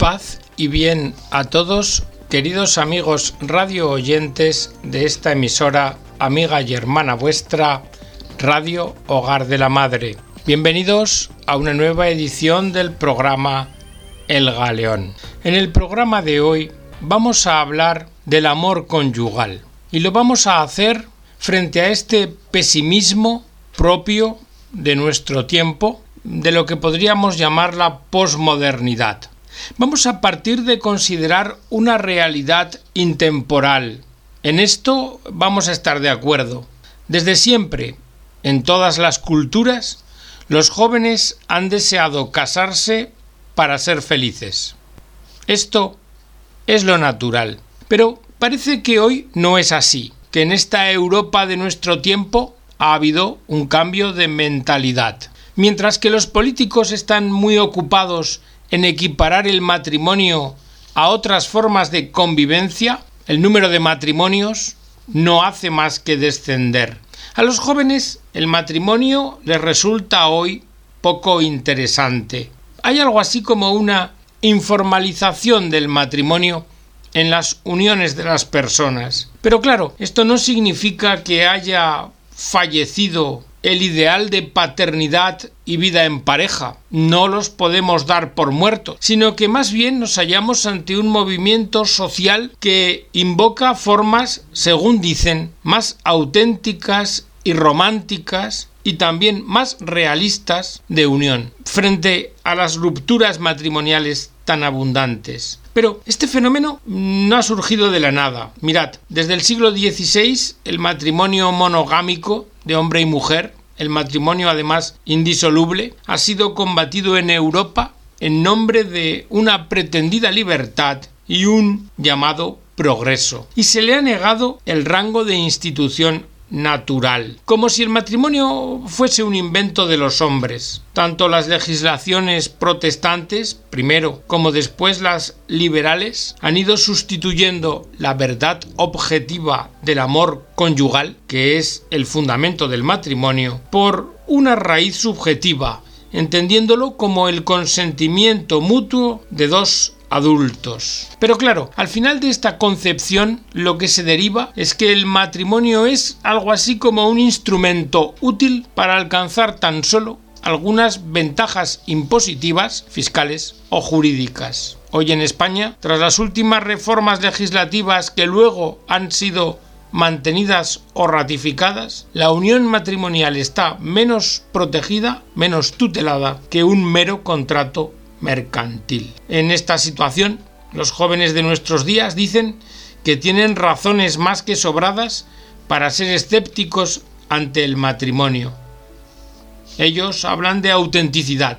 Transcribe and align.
Paz 0.00 0.40
y 0.56 0.68
bien 0.68 1.14
a 1.30 1.44
todos, 1.44 2.04
queridos 2.30 2.78
amigos 2.78 3.34
radio 3.42 3.90
oyentes 3.90 4.74
de 4.82 5.04
esta 5.04 5.32
emisora, 5.32 5.98
amiga 6.18 6.62
y 6.62 6.72
hermana 6.72 7.12
vuestra, 7.12 7.82
Radio 8.38 8.94
Hogar 9.08 9.46
de 9.46 9.58
la 9.58 9.68
Madre. 9.68 10.16
Bienvenidos 10.46 11.28
a 11.44 11.58
una 11.58 11.74
nueva 11.74 12.08
edición 12.08 12.72
del 12.72 12.92
programa 12.92 13.68
El 14.26 14.50
Galeón. 14.50 15.12
En 15.44 15.52
el 15.52 15.70
programa 15.70 16.22
de 16.22 16.40
hoy 16.40 16.72
vamos 17.02 17.46
a 17.46 17.60
hablar 17.60 18.08
del 18.24 18.46
amor 18.46 18.86
conyugal 18.86 19.60
y 19.92 19.98
lo 19.98 20.12
vamos 20.12 20.46
a 20.46 20.62
hacer 20.62 21.08
frente 21.38 21.82
a 21.82 21.90
este 21.90 22.26
pesimismo 22.26 23.44
propio 23.76 24.38
de 24.72 24.96
nuestro 24.96 25.44
tiempo, 25.44 26.00
de 26.24 26.52
lo 26.52 26.64
que 26.64 26.76
podríamos 26.76 27.36
llamar 27.36 27.74
la 27.74 27.98
posmodernidad. 27.98 29.28
Vamos 29.76 30.06
a 30.06 30.20
partir 30.20 30.62
de 30.62 30.78
considerar 30.78 31.56
una 31.70 31.98
realidad 31.98 32.80
intemporal. 32.94 34.02
En 34.42 34.60
esto 34.60 35.20
vamos 35.30 35.68
a 35.68 35.72
estar 35.72 36.00
de 36.00 36.10
acuerdo. 36.10 36.66
Desde 37.08 37.36
siempre, 37.36 37.96
en 38.42 38.62
todas 38.62 38.98
las 38.98 39.18
culturas, 39.18 40.04
los 40.48 40.70
jóvenes 40.70 41.38
han 41.48 41.68
deseado 41.68 42.32
casarse 42.32 43.12
para 43.54 43.78
ser 43.78 44.02
felices. 44.02 44.76
Esto 45.46 45.96
es 46.66 46.84
lo 46.84 46.98
natural. 46.98 47.58
Pero 47.88 48.22
parece 48.38 48.82
que 48.82 49.00
hoy 49.00 49.28
no 49.34 49.58
es 49.58 49.72
así, 49.72 50.12
que 50.30 50.42
en 50.42 50.52
esta 50.52 50.90
Europa 50.90 51.46
de 51.46 51.56
nuestro 51.56 52.00
tiempo 52.00 52.56
ha 52.78 52.94
habido 52.94 53.38
un 53.46 53.66
cambio 53.66 54.12
de 54.12 54.28
mentalidad. 54.28 55.18
Mientras 55.56 55.98
que 55.98 56.10
los 56.10 56.26
políticos 56.26 56.92
están 56.92 57.30
muy 57.30 57.58
ocupados 57.58 58.40
en 58.70 58.84
equiparar 58.84 59.46
el 59.46 59.60
matrimonio 59.60 60.54
a 60.94 61.08
otras 61.08 61.48
formas 61.48 61.90
de 61.90 62.10
convivencia, 62.10 63.00
el 63.26 63.40
número 63.40 63.68
de 63.68 63.80
matrimonios 63.80 64.76
no 65.06 65.42
hace 65.42 65.70
más 65.70 65.98
que 66.00 66.16
descender. 66.16 66.98
A 67.34 67.42
los 67.42 67.58
jóvenes 67.58 68.20
el 68.32 68.46
matrimonio 68.46 69.40
les 69.44 69.60
resulta 69.60 70.28
hoy 70.28 70.64
poco 71.00 71.40
interesante. 71.40 72.50
Hay 72.82 72.98
algo 72.98 73.20
así 73.20 73.42
como 73.42 73.72
una 73.72 74.12
informalización 74.40 75.70
del 75.70 75.88
matrimonio 75.88 76.66
en 77.12 77.30
las 77.30 77.60
uniones 77.64 78.16
de 78.16 78.24
las 78.24 78.44
personas. 78.44 79.30
Pero 79.42 79.60
claro, 79.60 79.94
esto 79.98 80.24
no 80.24 80.38
significa 80.38 81.22
que 81.22 81.46
haya 81.46 82.08
fallecido 82.34 83.44
el 83.62 83.82
ideal 83.82 84.30
de 84.30 84.42
paternidad 84.42 85.50
y 85.64 85.76
vida 85.76 86.04
en 86.04 86.20
pareja. 86.20 86.78
No 86.90 87.28
los 87.28 87.50
podemos 87.50 88.06
dar 88.06 88.34
por 88.34 88.50
muertos, 88.50 88.96
sino 89.00 89.36
que 89.36 89.48
más 89.48 89.72
bien 89.72 90.00
nos 90.00 90.16
hallamos 90.16 90.66
ante 90.66 90.98
un 90.98 91.08
movimiento 91.08 91.84
social 91.84 92.52
que 92.60 93.08
invoca 93.12 93.74
formas, 93.74 94.44
según 94.52 95.00
dicen, 95.00 95.52
más 95.62 95.98
auténticas 96.04 97.26
y 97.44 97.52
románticas 97.52 98.68
y 98.82 98.94
también 98.94 99.44
más 99.46 99.76
realistas 99.80 100.82
de 100.88 101.06
unión, 101.06 101.52
frente 101.64 102.34
a 102.44 102.54
las 102.54 102.76
rupturas 102.76 103.38
matrimoniales 103.38 104.30
tan 104.44 104.62
abundantes. 104.64 105.60
Pero 105.72 106.00
este 106.06 106.26
fenómeno 106.26 106.80
no 106.86 107.36
ha 107.36 107.42
surgido 107.42 107.90
de 107.90 108.00
la 108.00 108.10
nada. 108.10 108.52
Mirad, 108.60 108.94
desde 109.08 109.34
el 109.34 109.42
siglo 109.42 109.70
XVI 109.70 110.56
el 110.64 110.78
matrimonio 110.78 111.52
monogámico 111.52 112.48
de 112.64 112.76
hombre 112.76 113.00
y 113.00 113.06
mujer, 113.06 113.54
el 113.78 113.88
matrimonio 113.88 114.50
además 114.50 114.98
indisoluble, 115.04 115.94
ha 116.06 116.18
sido 116.18 116.54
combatido 116.54 117.16
en 117.16 117.30
Europa 117.30 117.94
en 118.20 118.42
nombre 118.42 118.84
de 118.84 119.26
una 119.30 119.68
pretendida 119.68 120.30
libertad 120.30 121.00
y 121.26 121.46
un 121.46 121.90
llamado 121.96 122.58
progreso, 122.74 123.46
y 123.54 123.64
se 123.64 123.82
le 123.82 123.94
ha 123.94 124.02
negado 124.02 124.60
el 124.66 124.84
rango 124.84 125.24
de 125.24 125.34
institución 125.34 126.26
natural, 126.50 127.38
como 127.44 127.68
si 127.68 127.82
el 127.82 127.88
matrimonio 127.88 128.82
fuese 128.86 129.22
un 129.22 129.34
invento 129.34 129.86
de 129.86 129.96
los 129.96 130.20
hombres. 130.20 130.82
Tanto 130.92 131.28
las 131.28 131.48
legislaciones 131.48 132.48
protestantes, 132.48 133.54
primero, 133.54 134.22
como 134.26 134.52
después 134.52 135.00
las 135.00 135.36
liberales, 135.46 136.34
han 136.40 136.56
ido 136.56 136.76
sustituyendo 136.76 137.88
la 137.98 138.14
verdad 138.14 138.60
objetiva 138.76 139.70
del 139.82 140.00
amor 140.00 140.46
conyugal, 140.54 141.16
que 141.26 141.58
es 141.58 141.84
el 141.90 142.06
fundamento 142.06 142.68
del 142.68 142.82
matrimonio, 142.82 143.60
por 143.70 144.16
una 144.26 144.56
raíz 144.56 144.96
subjetiva, 144.96 145.82
entendiéndolo 146.12 146.96
como 146.96 147.28
el 147.28 147.44
consentimiento 147.44 148.60
mutuo 148.60 149.22
de 149.30 149.48
dos 149.48 149.94
adultos. 150.10 151.08
Pero 151.18 151.38
claro, 151.38 151.70
al 151.76 151.88
final 151.88 152.20
de 152.20 152.28
esta 152.28 152.58
concepción 152.58 153.40
lo 153.52 153.78
que 153.78 153.88
se 153.88 154.02
deriva 154.02 154.52
es 154.56 154.74
que 154.74 154.92
el 154.92 155.06
matrimonio 155.06 155.86
es 155.86 156.18
algo 156.22 156.52
así 156.52 156.78
como 156.78 157.08
un 157.08 157.18
instrumento 157.18 158.14
útil 158.20 158.66
para 158.74 158.96
alcanzar 158.96 159.56
tan 159.56 159.84
solo 159.84 160.18
algunas 160.42 161.12
ventajas 161.12 161.82
impositivas, 161.86 162.84
fiscales 162.88 163.56
o 163.68 163.80
jurídicas. 163.80 164.78
Hoy 164.90 165.12
en 165.12 165.20
España, 165.20 165.76
tras 165.80 166.00
las 166.00 166.18
últimas 166.18 166.62
reformas 166.62 167.22
legislativas 167.22 168.10
que 168.10 168.26
luego 168.26 168.80
han 168.88 169.12
sido 169.12 169.58
mantenidas 169.92 170.82
o 170.94 171.06
ratificadas, 171.06 172.06
la 172.12 172.30
unión 172.30 172.66
matrimonial 172.66 173.36
está 173.36 173.74
menos 173.80 174.42
protegida, 174.52 175.22
menos 175.34 175.72
tutelada 175.72 176.40
que 176.48 176.64
un 176.64 176.84
mero 176.84 177.22
contrato 177.22 177.92
mercantil. 178.20 179.12
En 179.28 179.50
esta 179.50 179.78
situación, 179.78 180.40
los 180.72 180.92
jóvenes 180.92 181.34
de 181.34 181.42
nuestros 181.42 181.84
días 181.84 182.14
dicen 182.14 182.56
que 183.04 183.16
tienen 183.16 183.56
razones 183.56 184.18
más 184.18 184.42
que 184.42 184.56
sobradas 184.56 185.26
para 185.68 185.90
ser 185.90 186.08
escépticos 186.08 187.02
ante 187.28 187.64
el 187.64 187.76
matrimonio. 187.76 188.52
Ellos 189.78 190.24
hablan 190.24 190.62
de 190.62 190.70
autenticidad, 190.70 191.58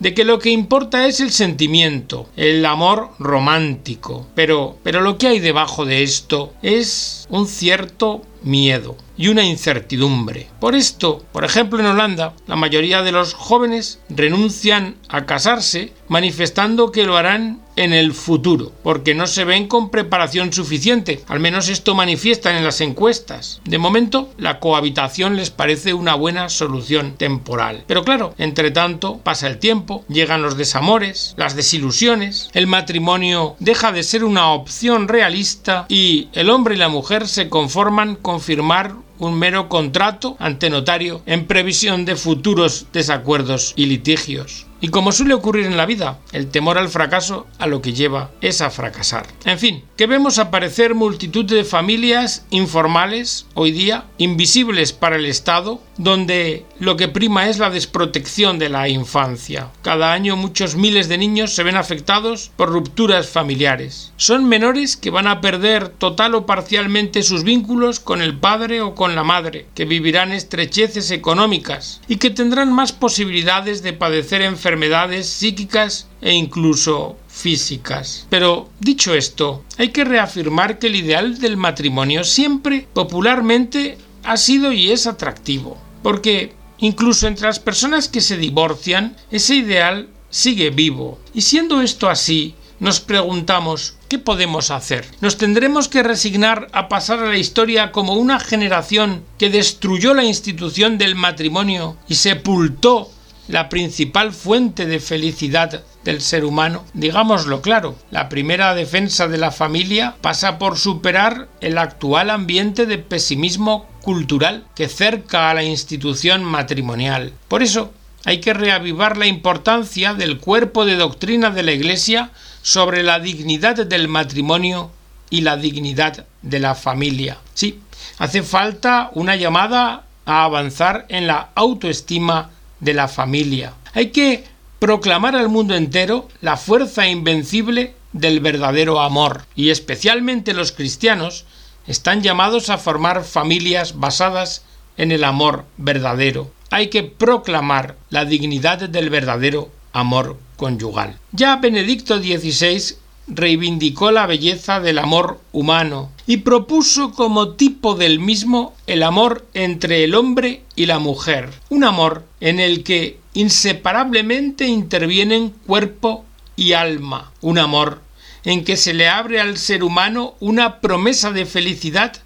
de 0.00 0.14
que 0.14 0.24
lo 0.24 0.38
que 0.38 0.50
importa 0.50 1.06
es 1.06 1.20
el 1.20 1.30
sentimiento, 1.30 2.28
el 2.36 2.64
amor 2.64 3.10
romántico, 3.18 4.26
pero 4.34 4.78
pero 4.82 5.02
lo 5.02 5.18
que 5.18 5.28
hay 5.28 5.38
debajo 5.38 5.84
de 5.84 6.02
esto 6.02 6.54
es 6.62 7.26
un 7.28 7.46
cierto 7.46 8.22
miedo 8.42 8.96
y 9.20 9.28
una 9.28 9.44
incertidumbre. 9.44 10.48
Por 10.60 10.74
esto, 10.74 11.22
por 11.32 11.44
ejemplo, 11.44 11.78
en 11.78 11.86
Holanda, 11.86 12.32
la 12.46 12.56
mayoría 12.56 13.02
de 13.02 13.12
los 13.12 13.34
jóvenes 13.34 14.00
renuncian 14.08 14.96
a 15.08 15.26
casarse 15.26 15.92
manifestando 16.08 16.90
que 16.90 17.04
lo 17.04 17.18
harán 17.18 17.60
en 17.76 17.92
el 17.92 18.12
futuro, 18.12 18.72
porque 18.82 19.14
no 19.14 19.26
se 19.26 19.44
ven 19.44 19.66
con 19.66 19.90
preparación 19.90 20.52
suficiente. 20.52 21.22
Al 21.28 21.40
menos 21.40 21.68
esto 21.68 21.94
manifiestan 21.94 22.56
en 22.56 22.64
las 22.64 22.80
encuestas. 22.80 23.60
De 23.64 23.78
momento, 23.78 24.30
la 24.36 24.58
cohabitación 24.58 25.36
les 25.36 25.50
parece 25.50 25.94
una 25.94 26.14
buena 26.14 26.48
solución 26.48 27.14
temporal. 27.16 27.84
Pero 27.86 28.04
claro, 28.04 28.34
entre 28.38 28.70
tanto, 28.70 29.18
pasa 29.18 29.46
el 29.46 29.58
tiempo, 29.58 30.04
llegan 30.08 30.42
los 30.42 30.56
desamores, 30.56 31.34
las 31.36 31.56
desilusiones, 31.56 32.50
el 32.52 32.66
matrimonio 32.66 33.56
deja 33.60 33.92
de 33.92 34.02
ser 34.02 34.24
una 34.24 34.52
opción 34.52 35.08
realista 35.08 35.86
y 35.88 36.28
el 36.32 36.50
hombre 36.50 36.74
y 36.74 36.78
la 36.78 36.88
mujer 36.88 37.28
se 37.28 37.48
conforman 37.48 38.16
con 38.16 38.29
firmar 38.38 38.94
un 39.18 39.38
mero 39.38 39.68
contrato 39.68 40.36
ante 40.38 40.70
notario 40.70 41.22
en 41.26 41.46
previsión 41.46 42.04
de 42.04 42.14
futuros 42.14 42.86
desacuerdos 42.92 43.72
y 43.76 43.86
litigios. 43.86 44.66
Y 44.82 44.88
como 44.88 45.12
suele 45.12 45.34
ocurrir 45.34 45.66
en 45.66 45.76
la 45.76 45.84
vida, 45.84 46.18
el 46.32 46.50
temor 46.50 46.78
al 46.78 46.88
fracaso 46.88 47.46
a 47.58 47.66
lo 47.66 47.82
que 47.82 47.92
lleva 47.92 48.30
es 48.40 48.62
a 48.62 48.70
fracasar. 48.70 49.26
En 49.44 49.58
fin, 49.58 49.84
que 49.96 50.06
vemos 50.06 50.38
aparecer 50.38 50.94
multitud 50.94 51.44
de 51.44 51.64
familias 51.64 52.46
informales 52.48 53.46
hoy 53.52 53.72
día, 53.72 54.06
invisibles 54.16 54.94
para 54.94 55.16
el 55.16 55.26
Estado, 55.26 55.82
donde 55.98 56.64
lo 56.78 56.96
que 56.96 57.08
prima 57.08 57.50
es 57.50 57.58
la 57.58 57.68
desprotección 57.68 58.58
de 58.58 58.70
la 58.70 58.88
infancia. 58.88 59.68
Cada 59.82 60.14
año 60.14 60.34
muchos 60.36 60.76
miles 60.76 61.08
de 61.08 61.18
niños 61.18 61.54
se 61.54 61.62
ven 61.62 61.76
afectados 61.76 62.50
por 62.56 62.70
rupturas 62.70 63.28
familiares. 63.28 64.14
Son 64.16 64.46
menores 64.48 64.96
que 64.96 65.10
van 65.10 65.26
a 65.26 65.42
perder 65.42 65.90
total 65.90 66.34
o 66.34 66.46
parcialmente 66.46 67.22
sus 67.22 67.44
vínculos 67.44 68.00
con 68.00 68.22
el 68.22 68.38
padre 68.38 68.80
o 68.80 68.94
con 68.94 69.14
la 69.14 69.24
madre, 69.24 69.66
que 69.74 69.84
vivirán 69.84 70.32
estrecheces 70.32 71.10
económicas 71.10 72.00
y 72.08 72.16
que 72.16 72.30
tendrán 72.30 72.72
más 72.72 72.92
posibilidades 72.92 73.82
de 73.82 73.92
padecer 73.92 74.40
enfermedades 74.40 74.69
enfermedades 74.70 75.26
psíquicas 75.26 76.06
e 76.22 76.32
incluso 76.32 77.16
físicas. 77.26 78.26
Pero 78.30 78.68
dicho 78.78 79.14
esto, 79.14 79.64
hay 79.78 79.88
que 79.88 80.04
reafirmar 80.04 80.78
que 80.78 80.86
el 80.86 80.94
ideal 80.94 81.40
del 81.40 81.56
matrimonio 81.56 82.22
siempre 82.22 82.86
popularmente 82.92 83.98
ha 84.22 84.36
sido 84.36 84.70
y 84.70 84.92
es 84.92 85.08
atractivo, 85.08 85.76
porque 86.04 86.52
incluso 86.78 87.26
entre 87.26 87.46
las 87.46 87.58
personas 87.58 88.06
que 88.06 88.20
se 88.20 88.36
divorcian, 88.36 89.16
ese 89.32 89.56
ideal 89.56 90.08
sigue 90.28 90.70
vivo. 90.70 91.18
Y 91.34 91.40
siendo 91.40 91.82
esto 91.82 92.08
así, 92.08 92.54
nos 92.78 93.00
preguntamos, 93.00 93.96
¿qué 94.08 94.20
podemos 94.20 94.70
hacer? 94.70 95.04
¿Nos 95.20 95.36
tendremos 95.36 95.88
que 95.88 96.04
resignar 96.04 96.68
a 96.72 96.88
pasar 96.88 97.18
a 97.18 97.28
la 97.28 97.38
historia 97.38 97.90
como 97.90 98.14
una 98.14 98.38
generación 98.38 99.24
que 99.36 99.50
destruyó 99.50 100.14
la 100.14 100.22
institución 100.22 100.96
del 100.96 101.16
matrimonio 101.16 101.96
y 102.08 102.14
sepultó 102.14 103.10
la 103.50 103.68
principal 103.68 104.32
fuente 104.32 104.86
de 104.86 105.00
felicidad 105.00 105.82
del 106.04 106.20
ser 106.20 106.44
humano? 106.44 106.84
Digámoslo 106.94 107.60
claro, 107.62 107.96
la 108.10 108.28
primera 108.28 108.74
defensa 108.74 109.28
de 109.28 109.38
la 109.38 109.50
familia 109.50 110.14
pasa 110.20 110.58
por 110.58 110.78
superar 110.78 111.48
el 111.60 111.78
actual 111.78 112.30
ambiente 112.30 112.86
de 112.86 112.98
pesimismo 112.98 113.86
cultural 114.02 114.64
que 114.74 114.88
cerca 114.88 115.50
a 115.50 115.54
la 115.54 115.62
institución 115.62 116.44
matrimonial. 116.44 117.32
Por 117.48 117.62
eso, 117.62 117.92
hay 118.24 118.40
que 118.40 118.54
reavivar 118.54 119.16
la 119.16 119.26
importancia 119.26 120.14
del 120.14 120.38
cuerpo 120.38 120.84
de 120.84 120.96
doctrina 120.96 121.50
de 121.50 121.62
la 121.62 121.72
Iglesia 121.72 122.30
sobre 122.62 123.02
la 123.02 123.18
dignidad 123.18 123.86
del 123.86 124.08
matrimonio 124.08 124.90
y 125.30 125.40
la 125.40 125.56
dignidad 125.56 126.26
de 126.42 126.58
la 126.58 126.74
familia. 126.74 127.38
Sí, 127.54 127.80
hace 128.18 128.42
falta 128.42 129.10
una 129.14 129.36
llamada 129.36 130.04
a 130.26 130.44
avanzar 130.44 131.06
en 131.08 131.26
la 131.26 131.50
autoestima 131.54 132.50
de 132.80 132.94
la 132.94 133.08
familia. 133.08 133.74
Hay 133.92 134.08
que 134.08 134.44
proclamar 134.78 135.36
al 135.36 135.48
mundo 135.48 135.74
entero 135.74 136.28
la 136.40 136.56
fuerza 136.56 137.06
invencible 137.06 137.94
del 138.12 138.40
verdadero 138.40 139.00
amor, 139.00 139.44
y 139.54 139.70
especialmente 139.70 140.54
los 140.54 140.72
cristianos 140.72 141.44
están 141.86 142.22
llamados 142.22 142.70
a 142.70 142.78
formar 142.78 143.24
familias 143.24 143.98
basadas 143.98 144.64
en 144.96 145.12
el 145.12 145.24
amor 145.24 145.64
verdadero. 145.76 146.50
Hay 146.70 146.88
que 146.88 147.02
proclamar 147.02 147.96
la 148.10 148.24
dignidad 148.24 148.88
del 148.88 149.10
verdadero 149.10 149.70
amor 149.92 150.38
conyugal. 150.56 151.18
Ya 151.32 151.56
Benedicto 151.56 152.18
XVI 152.18 152.96
reivindicó 153.30 154.10
la 154.10 154.26
belleza 154.26 154.80
del 154.80 154.98
amor 154.98 155.40
humano 155.52 156.10
y 156.26 156.38
propuso 156.38 157.12
como 157.12 157.50
tipo 157.50 157.94
del 157.94 158.18
mismo 158.18 158.74
el 158.86 159.02
amor 159.02 159.46
entre 159.54 160.04
el 160.04 160.14
hombre 160.14 160.62
y 160.76 160.86
la 160.86 160.98
mujer, 160.98 161.50
un 161.68 161.84
amor 161.84 162.24
en 162.40 162.60
el 162.60 162.82
que 162.82 163.18
inseparablemente 163.34 164.66
intervienen 164.66 165.50
cuerpo 165.66 166.24
y 166.56 166.72
alma, 166.72 167.32
un 167.40 167.58
amor 167.58 168.02
en 168.44 168.64
que 168.64 168.76
se 168.76 168.94
le 168.94 169.08
abre 169.08 169.40
al 169.40 169.58
ser 169.58 169.84
humano 169.84 170.34
una 170.40 170.80
promesa 170.80 171.30
de 171.30 171.46
felicidad 171.46 172.16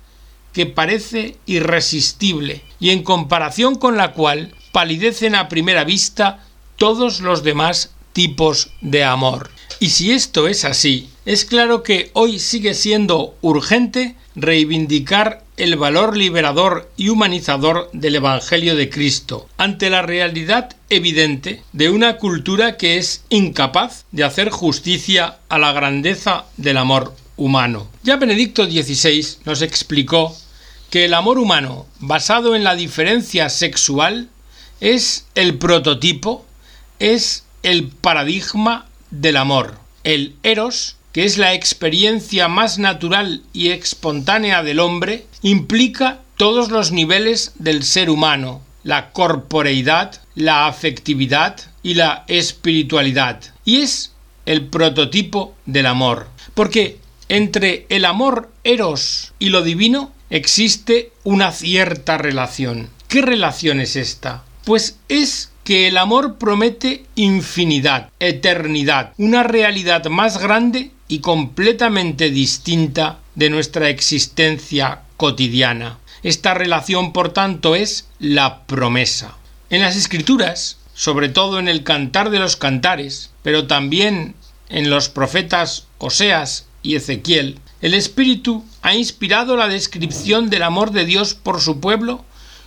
que 0.53 0.67
parece 0.67 1.37
irresistible 1.47 2.63
y 2.79 2.91
en 2.91 3.03
comparación 3.03 3.75
con 3.75 3.97
la 3.97 4.13
cual 4.13 4.55
palidecen 4.73 5.35
a 5.35 5.49
primera 5.49 5.85
vista 5.85 6.45
todos 6.77 7.21
los 7.21 7.43
demás 7.43 7.93
tipos 8.13 8.71
de 8.81 9.05
amor. 9.05 9.51
Y 9.81 9.91
si 9.91 10.13
esto 10.13 10.49
es 10.49 10.65
así, 10.65 11.11
es 11.25 11.45
claro 11.45 11.83
que 11.83 12.11
hoy 12.15 12.39
sigue 12.39 12.75
siendo 12.75 13.37
urgente 13.41 14.17
reivindicar 14.37 15.45
el 15.57 15.77
valor 15.77 16.17
liberador 16.17 16.91
y 16.97 17.09
humanizador 17.09 17.91
del 17.93 18.17
Evangelio 18.17 18.75
de 18.77 18.91
Cristo 18.91 19.49
ante 19.57 19.91
la 19.91 20.03
realidad 20.03 20.75
evidente 20.91 21.63
de 21.73 21.91
una 21.91 22.17
cultura 22.17 22.77
que 22.77 22.99
es 22.99 23.25
incapaz 23.29 24.05
de 24.11 24.25
hacer 24.25 24.51
justicia 24.51 25.39
a 25.49 25.59
la 25.59 25.73
grandeza 25.73 26.47
del 26.57 26.77
amor 26.77 27.15
humano. 27.37 27.89
Ya 28.03 28.17
Benedicto 28.17 28.65
XVI 28.65 29.27
nos 29.45 29.63
explicó 29.63 30.37
que 30.91 31.05
el 31.05 31.15
amor 31.15 31.39
humano 31.39 31.87
basado 32.01 32.55
en 32.55 32.65
la 32.65 32.75
diferencia 32.75 33.49
sexual 33.49 34.29
es 34.81 35.27
el 35.35 35.59
prototipo, 35.59 36.45
es 36.99 37.45
el 37.63 37.89
paradigma 37.89 38.87
del 39.21 39.37
amor. 39.37 39.79
El 40.03 40.37
eros 40.43 40.97
que 41.15 41.25
es 41.25 41.39
la 41.39 41.55
experiencia 41.55 42.49
más 42.49 42.79
natural 42.79 43.45
y 43.53 43.69
espontánea 43.69 44.65
del 44.65 44.81
hombre, 44.81 45.27
implica 45.43 46.23
todos 46.37 46.73
los 46.73 46.91
niveles 46.91 47.53
del 47.55 47.85
ser 47.85 48.11
humano, 48.11 48.63
la 48.83 49.13
corporeidad, 49.13 50.21
la 50.35 50.67
afectividad 50.67 51.61
y 51.85 51.95
la 51.95 52.25
espiritualidad. 52.27 53.41
Y 53.65 53.83
es 53.83 54.11
el 54.45 54.67
prototipo 54.67 55.55
del 55.67 55.87
amor. 55.87 56.27
Porque 56.53 56.99
entre 57.29 57.87
el 57.91 58.07
amor 58.07 58.51
eros 58.65 59.35
y 59.39 59.51
lo 59.51 59.63
divino 59.63 60.11
existe 60.31 61.13
una 61.23 61.53
cierta 61.53 62.19
relación. 62.19 62.91
¿Qué 63.07 63.23
relación 63.23 63.79
es 63.79 63.95
esta? 63.95 64.43
Pues 64.65 64.99
es 65.09 65.53
que 65.65 65.89
el 65.89 65.97
amor 65.97 66.37
promete 66.37 67.07
infinidad, 67.15 68.11
eternidad, 68.21 69.13
una 69.17 69.43
realidad 69.43 70.05
más 70.07 70.39
grande 70.39 70.91
y 71.09 71.21
completamente 71.21 72.31
distinta 72.31 73.19
de 73.35 73.51
nuestra 73.51 73.89
existencia 73.89 75.01
cotidiana. 75.17 75.99
Esta 76.23 76.55
relación, 76.55 77.13
por 77.13 77.33
tanto, 77.33 77.75
es 77.75 78.09
la 78.19 78.65
promesa. 78.67 79.37
En 79.71 79.81
las 79.81 79.97
escrituras, 79.97 80.79
sobre 80.95 81.29
todo 81.29 81.59
en 81.59 81.69
el 81.69 81.83
Cantar 81.83 82.31
de 82.31 82.39
los 82.39 82.57
Cantares, 82.57 83.31
pero 83.43 83.67
también 83.67 84.35
en 84.69 84.91
los 84.91 85.09
profetas 85.09 85.87
Oseas 85.99 86.67
y 86.83 86.97
Ezequiel, 86.97 87.59
el 87.81 87.95
Espíritu 87.95 88.65
ha 88.83 88.95
inspirado 88.95 89.57
la 89.57 89.69
descripción 89.69 90.51
del 90.51 90.63
amor 90.63 90.91
de 90.93 91.05
Dios 91.05 91.35
por 91.35 91.61
su 91.61 91.81
pueblo 91.81 92.25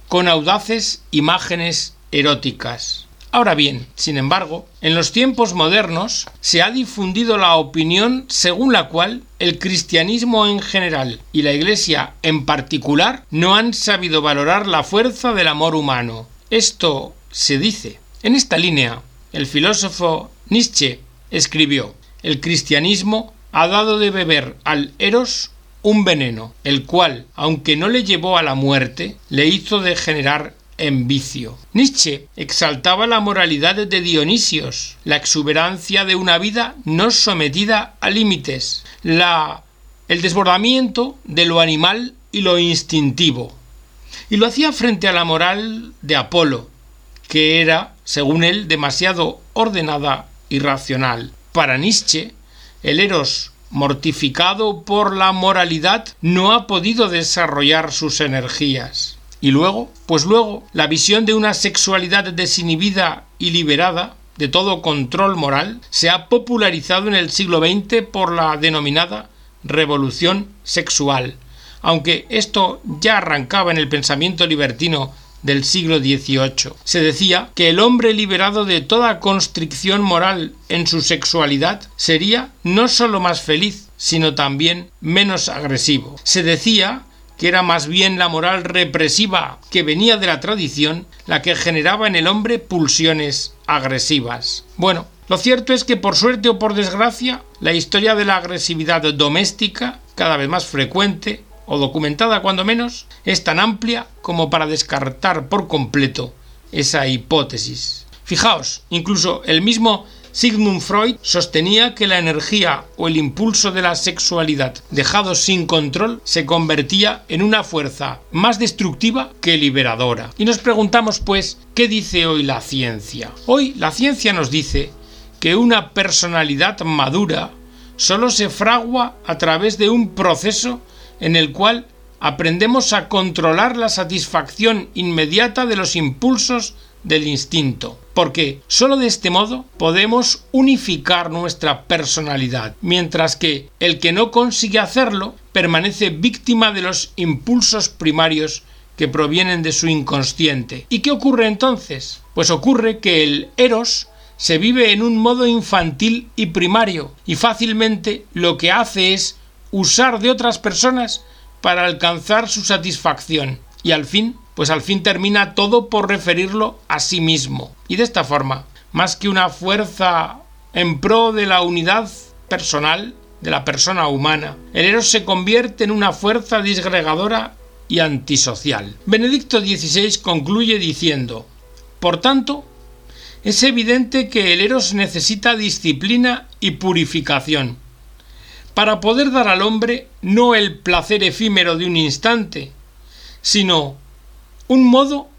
con 0.07 0.27
audaces 0.27 1.01
imágenes 1.11 1.96
eróticas. 2.11 3.07
Ahora 3.31 3.55
bien, 3.55 3.85
sin 3.95 4.17
embargo, 4.17 4.67
en 4.81 4.95
los 4.95 5.11
tiempos 5.11 5.53
modernos 5.53 6.27
se 6.39 6.61
ha 6.61 6.71
difundido 6.71 7.37
la 7.37 7.55
opinión 7.55 8.25
según 8.29 8.71
la 8.71 8.87
cual 8.87 9.23
el 9.39 9.59
cristianismo 9.59 10.47
en 10.47 10.59
general 10.59 11.19
y 11.33 11.41
la 11.41 11.51
Iglesia 11.51 12.13
en 12.23 12.45
particular 12.45 13.25
no 13.29 13.55
han 13.55 13.73
sabido 13.73 14.21
valorar 14.21 14.65
la 14.65 14.83
fuerza 14.83 15.33
del 15.33 15.49
amor 15.49 15.75
humano. 15.75 16.27
Esto 16.49 17.13
se 17.29 17.59
dice. 17.59 17.99
En 18.23 18.33
esta 18.33 18.57
línea, 18.57 19.01
el 19.33 19.45
filósofo 19.45 20.31
Nietzsche 20.49 21.01
escribió 21.29 21.93
El 22.23 22.39
cristianismo 22.39 23.33
ha 23.51 23.67
dado 23.67 23.99
de 23.99 24.09
beber 24.09 24.55
al 24.63 24.93
Eros 24.99 25.51
un 25.83 26.03
veneno, 26.03 26.53
el 26.63 26.85
cual, 26.85 27.27
aunque 27.35 27.77
no 27.77 27.87
le 27.87 28.03
llevó 28.03 28.37
a 28.37 28.43
la 28.43 28.55
muerte, 28.55 29.15
le 29.29 29.45
hizo 29.45 29.79
degenerar 29.79 30.53
en 30.77 31.07
vicio. 31.07 31.57
Nietzsche 31.73 32.27
exaltaba 32.35 33.07
la 33.07 33.19
moralidad 33.19 33.75
de 33.75 34.01
Dionisios, 34.01 34.97
la 35.03 35.15
exuberancia 35.15 36.05
de 36.05 36.15
una 36.15 36.37
vida 36.37 36.75
no 36.85 37.11
sometida 37.11 37.95
a 37.99 38.09
límites, 38.09 38.83
la 39.03 39.63
el 40.07 40.21
desbordamiento 40.21 41.17
de 41.25 41.45
lo 41.45 41.59
animal 41.59 42.13
y 42.31 42.41
lo 42.41 42.57
instintivo. 42.57 43.53
Y 44.29 44.37
lo 44.37 44.45
hacía 44.45 44.71
frente 44.71 45.07
a 45.07 45.13
la 45.13 45.25
moral 45.25 45.93
de 46.01 46.15
Apolo, 46.15 46.69
que 47.27 47.61
era, 47.61 47.93
según 48.03 48.43
él, 48.43 48.67
demasiado 48.67 49.41
ordenada 49.53 50.27
y 50.49 50.59
racional. 50.59 51.33
Para 51.51 51.77
Nietzsche, 51.77 52.33
el 52.83 52.99
Eros 52.99 53.51
mortificado 53.69 54.83
por 54.83 55.15
la 55.15 55.33
moralidad 55.33 56.07
no 56.21 56.53
ha 56.53 56.67
podido 56.67 57.09
desarrollar 57.09 57.91
sus 57.91 58.21
energías. 58.21 59.16
Y 59.39 59.51
luego, 59.51 59.91
pues 60.05 60.25
luego, 60.25 60.63
la 60.73 60.87
visión 60.87 61.25
de 61.25 61.33
una 61.33 61.53
sexualidad 61.53 62.25
desinhibida 62.33 63.25
y 63.37 63.51
liberada 63.51 64.15
de 64.37 64.47
todo 64.47 64.81
control 64.81 65.35
moral 65.35 65.79
se 65.89 66.09
ha 66.09 66.27
popularizado 66.27 67.07
en 67.07 67.15
el 67.15 67.31
siglo 67.31 67.59
XX 67.59 68.03
por 68.11 68.31
la 68.31 68.57
denominada 68.57 69.29
revolución 69.63 70.47
sexual, 70.63 71.35
aunque 71.81 72.25
esto 72.29 72.81
ya 72.99 73.17
arrancaba 73.17 73.71
en 73.71 73.77
el 73.77 73.89
pensamiento 73.89 74.45
libertino 74.45 75.13
del 75.43 75.63
siglo 75.63 75.99
XVIII. 75.99 76.73
Se 76.83 77.01
decía 77.01 77.49
que 77.55 77.69
el 77.69 77.79
hombre 77.79 78.13
liberado 78.13 78.65
de 78.65 78.81
toda 78.81 79.19
constricción 79.19 80.01
moral 80.01 80.53
en 80.69 80.87
su 80.87 81.01
sexualidad 81.01 81.87
sería 81.95 82.49
no 82.63 82.87
sólo 82.87 83.19
más 83.19 83.41
feliz, 83.41 83.87
sino 83.97 84.35
también 84.35 84.89
menos 84.99 85.49
agresivo. 85.49 86.15
Se 86.23 86.43
decía 86.43 87.03
que 87.37 87.47
era 87.47 87.61
más 87.61 87.87
bien 87.87 88.17
la 88.17 88.29
moral 88.29 88.63
represiva 88.63 89.59
que 89.69 89.83
venía 89.83 90.17
de 90.17 90.27
la 90.27 90.39
tradición 90.39 91.05
la 91.25 91.41
que 91.41 91.55
generaba 91.55 92.07
en 92.07 92.15
el 92.15 92.27
hombre 92.27 92.59
pulsiones 92.59 93.53
agresivas. 93.67 94.65
Bueno, 94.77 95.05
lo 95.27 95.37
cierto 95.37 95.73
es 95.73 95.83
que 95.83 95.97
por 95.97 96.15
suerte 96.15 96.49
o 96.49 96.57
por 96.57 96.73
desgracia, 96.73 97.43
la 97.59 97.73
historia 97.73 98.15
de 98.15 98.25
la 98.25 98.37
agresividad 98.37 99.01
doméstica, 99.13 99.99
cada 100.15 100.37
vez 100.37 100.47
más 100.47 100.65
frecuente, 100.65 101.43
o 101.65 101.77
documentada 101.77 102.41
cuando 102.41 102.63
menos, 102.63 103.07
es 103.25 103.43
tan 103.43 103.59
amplia 103.59 104.07
como 104.21 104.49
para 104.49 104.67
descartar 104.67 105.49
por 105.49 105.67
completo 105.67 106.33
esa 106.71 107.07
hipótesis. 107.07 108.05
Fijaos, 108.23 108.83
incluso 108.89 109.41
el 109.45 109.61
mismo 109.61 110.05
Sigmund 110.37 110.81
Freud 110.81 111.15
sostenía 111.23 111.95
que 111.95 112.05
la 112.05 112.19
energía 112.19 112.85
o 112.95 113.07
el 113.07 113.17
impulso 113.17 113.71
de 113.71 113.81
la 113.81 113.95
sexualidad 113.95 114.75
dejado 114.91 115.33
sin 115.33 115.65
control 115.65 116.21
se 116.25 116.45
convertía 116.45 117.23
en 117.27 117.41
una 117.41 117.63
fuerza 117.63 118.19
más 118.31 118.59
destructiva 118.59 119.31
que 119.41 119.57
liberadora. 119.57 120.29
Y 120.37 120.45
nos 120.45 120.59
preguntamos 120.59 121.21
pues, 121.21 121.57
¿qué 121.73 121.87
dice 121.87 122.27
hoy 122.27 122.43
la 122.43 122.61
ciencia? 122.61 123.31
Hoy 123.47 123.73
la 123.79 123.89
ciencia 123.89 124.31
nos 124.31 124.51
dice 124.51 124.91
que 125.39 125.55
una 125.55 125.89
personalidad 125.95 126.81
madura 126.81 127.49
solo 127.95 128.29
se 128.29 128.49
fragua 128.51 129.15
a 129.25 129.39
través 129.39 129.79
de 129.79 129.89
un 129.89 130.13
proceso 130.13 130.81
en 131.19 131.35
el 131.35 131.51
cual 131.51 131.87
aprendemos 132.19 132.93
a 132.93 133.09
controlar 133.09 133.75
la 133.75 133.89
satisfacción 133.89 134.89
inmediata 134.93 135.65
de 135.65 135.77
los 135.77 135.95
impulsos 135.95 136.75
del 137.03 137.27
instinto, 137.27 137.99
porque 138.13 138.61
sólo 138.67 138.97
de 138.97 139.07
este 139.07 139.29
modo 139.29 139.65
podemos 139.77 140.43
unificar 140.51 141.31
nuestra 141.31 141.83
personalidad, 141.83 142.75
mientras 142.81 143.35
que 143.35 143.69
el 143.79 143.99
que 143.99 144.11
no 144.11 144.31
consigue 144.31 144.79
hacerlo 144.79 145.35
permanece 145.51 146.09
víctima 146.09 146.71
de 146.71 146.81
los 146.81 147.11
impulsos 147.15 147.89
primarios 147.89 148.63
que 148.97 149.07
provienen 149.07 149.61
de 149.61 149.71
su 149.71 149.87
inconsciente. 149.87 150.85
¿Y 150.89 150.99
qué 150.99 151.11
ocurre 151.11 151.47
entonces? 151.47 152.21
Pues 152.33 152.49
ocurre 152.49 152.99
que 152.99 153.23
el 153.23 153.49
eros 153.55 154.07
se 154.37 154.57
vive 154.57 154.91
en 154.91 155.01
un 155.01 155.17
modo 155.17 155.47
infantil 155.47 156.29
y 156.35 156.47
primario, 156.47 157.11
y 157.25 157.35
fácilmente 157.35 158.25
lo 158.33 158.57
que 158.57 158.71
hace 158.71 159.13
es 159.13 159.37
usar 159.71 160.19
de 160.19 160.29
otras 160.29 160.59
personas 160.59 161.23
para 161.61 161.85
alcanzar 161.85 162.47
su 162.47 162.63
satisfacción, 162.63 163.59
y 163.83 163.91
al 163.91 164.05
fin, 164.05 164.37
pues 164.57 164.71
al 164.71 164.81
fin 164.81 165.03
termina 165.03 165.53
todo 165.53 165.87
por 165.87 166.09
referirlo 166.09 166.79
a 166.87 166.99
sí 166.99 167.21
mismo. 167.21 167.75
Y 167.87 167.95
de 167.95 168.03
esta 168.03 168.23
forma, 168.23 168.65
más 168.91 169.15
que 169.15 169.29
una 169.29 169.49
fuerza 169.49 170.39
en 170.73 170.99
pro 170.99 171.31
de 171.31 171.45
la 171.45 171.61
unidad 171.61 172.09
personal, 172.49 173.13
de 173.39 173.51
la 173.51 173.63
persona 173.63 174.07
humana, 174.07 174.57
el 174.73 174.85
eros 174.85 175.11
se 175.11 175.23
convierte 175.23 175.83
en 175.83 175.91
una 175.91 176.11
fuerza 176.11 176.63
disgregadora 176.63 177.53
y 177.87 177.99
antisocial. 177.99 178.95
Benedicto 179.05 179.59
XVI 179.59 180.21
concluye 180.23 180.79
diciendo, 180.79 181.45
por 181.99 182.19
tanto, 182.19 182.65
es 183.43 183.61
evidente 183.61 184.27
que 184.27 184.53
el 184.53 184.61
eros 184.61 184.95
necesita 184.95 185.55
disciplina 185.55 186.47
y 186.59 186.71
purificación, 186.71 187.77
para 188.73 189.01
poder 189.01 189.29
dar 189.29 189.49
al 189.49 189.61
hombre 189.61 190.07
no 190.23 190.55
el 190.55 190.79
placer 190.79 191.23
efímero 191.23 191.77
de 191.77 191.85
un 191.85 191.95
instante, 191.95 192.71
sino 193.43 193.97
un 194.67 194.85
modo 194.85 195.29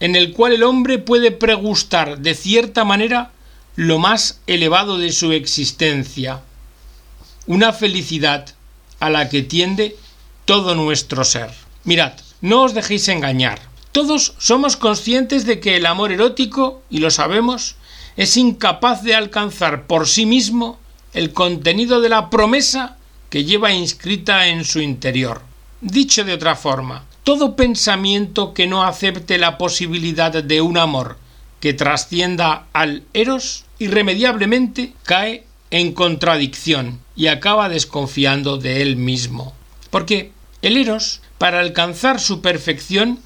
en 0.00 0.16
el 0.16 0.32
cual 0.32 0.52
el 0.52 0.62
hombre 0.62 0.98
puede 0.98 1.30
pregustar 1.30 2.18
de 2.18 2.34
cierta 2.34 2.84
manera 2.84 3.32
lo 3.76 3.98
más 3.98 4.40
elevado 4.46 4.98
de 4.98 5.12
su 5.12 5.32
existencia, 5.32 6.42
una 7.46 7.72
felicidad 7.72 8.46
a 9.00 9.10
la 9.10 9.28
que 9.28 9.42
tiende 9.42 9.96
todo 10.44 10.74
nuestro 10.74 11.24
ser. 11.24 11.50
Mirad, 11.84 12.12
no 12.40 12.62
os 12.62 12.74
dejéis 12.74 13.08
engañar. 13.08 13.60
Todos 13.92 14.34
somos 14.38 14.76
conscientes 14.76 15.46
de 15.46 15.60
que 15.60 15.76
el 15.76 15.86
amor 15.86 16.12
erótico, 16.12 16.82
y 16.90 16.98
lo 16.98 17.10
sabemos, 17.10 17.76
es 18.16 18.36
incapaz 18.36 19.02
de 19.02 19.14
alcanzar 19.14 19.86
por 19.86 20.08
sí 20.08 20.26
mismo 20.26 20.78
el 21.12 21.32
contenido 21.32 22.00
de 22.00 22.08
la 22.08 22.30
promesa 22.30 22.96
que 23.30 23.44
lleva 23.44 23.72
inscrita 23.72 24.48
en 24.48 24.64
su 24.64 24.80
interior. 24.80 25.42
Dicho 25.80 26.24
de 26.24 26.32
otra 26.32 26.56
forma, 26.56 27.04
todo 27.26 27.56
pensamiento 27.56 28.54
que 28.54 28.68
no 28.68 28.84
acepte 28.84 29.36
la 29.36 29.58
posibilidad 29.58 30.30
de 30.44 30.60
un 30.60 30.78
amor 30.78 31.18
que 31.58 31.74
trascienda 31.74 32.68
al 32.72 33.02
eros 33.14 33.64
irremediablemente 33.80 34.92
cae 35.02 35.44
en 35.72 35.92
contradicción 35.92 37.00
y 37.16 37.26
acaba 37.26 37.68
desconfiando 37.68 38.58
de 38.58 38.80
él 38.80 38.94
mismo. 38.94 39.54
Porque 39.90 40.30
el 40.62 40.76
eros, 40.76 41.20
para 41.36 41.58
alcanzar 41.58 42.20
su 42.20 42.42
perfección, 42.42 43.18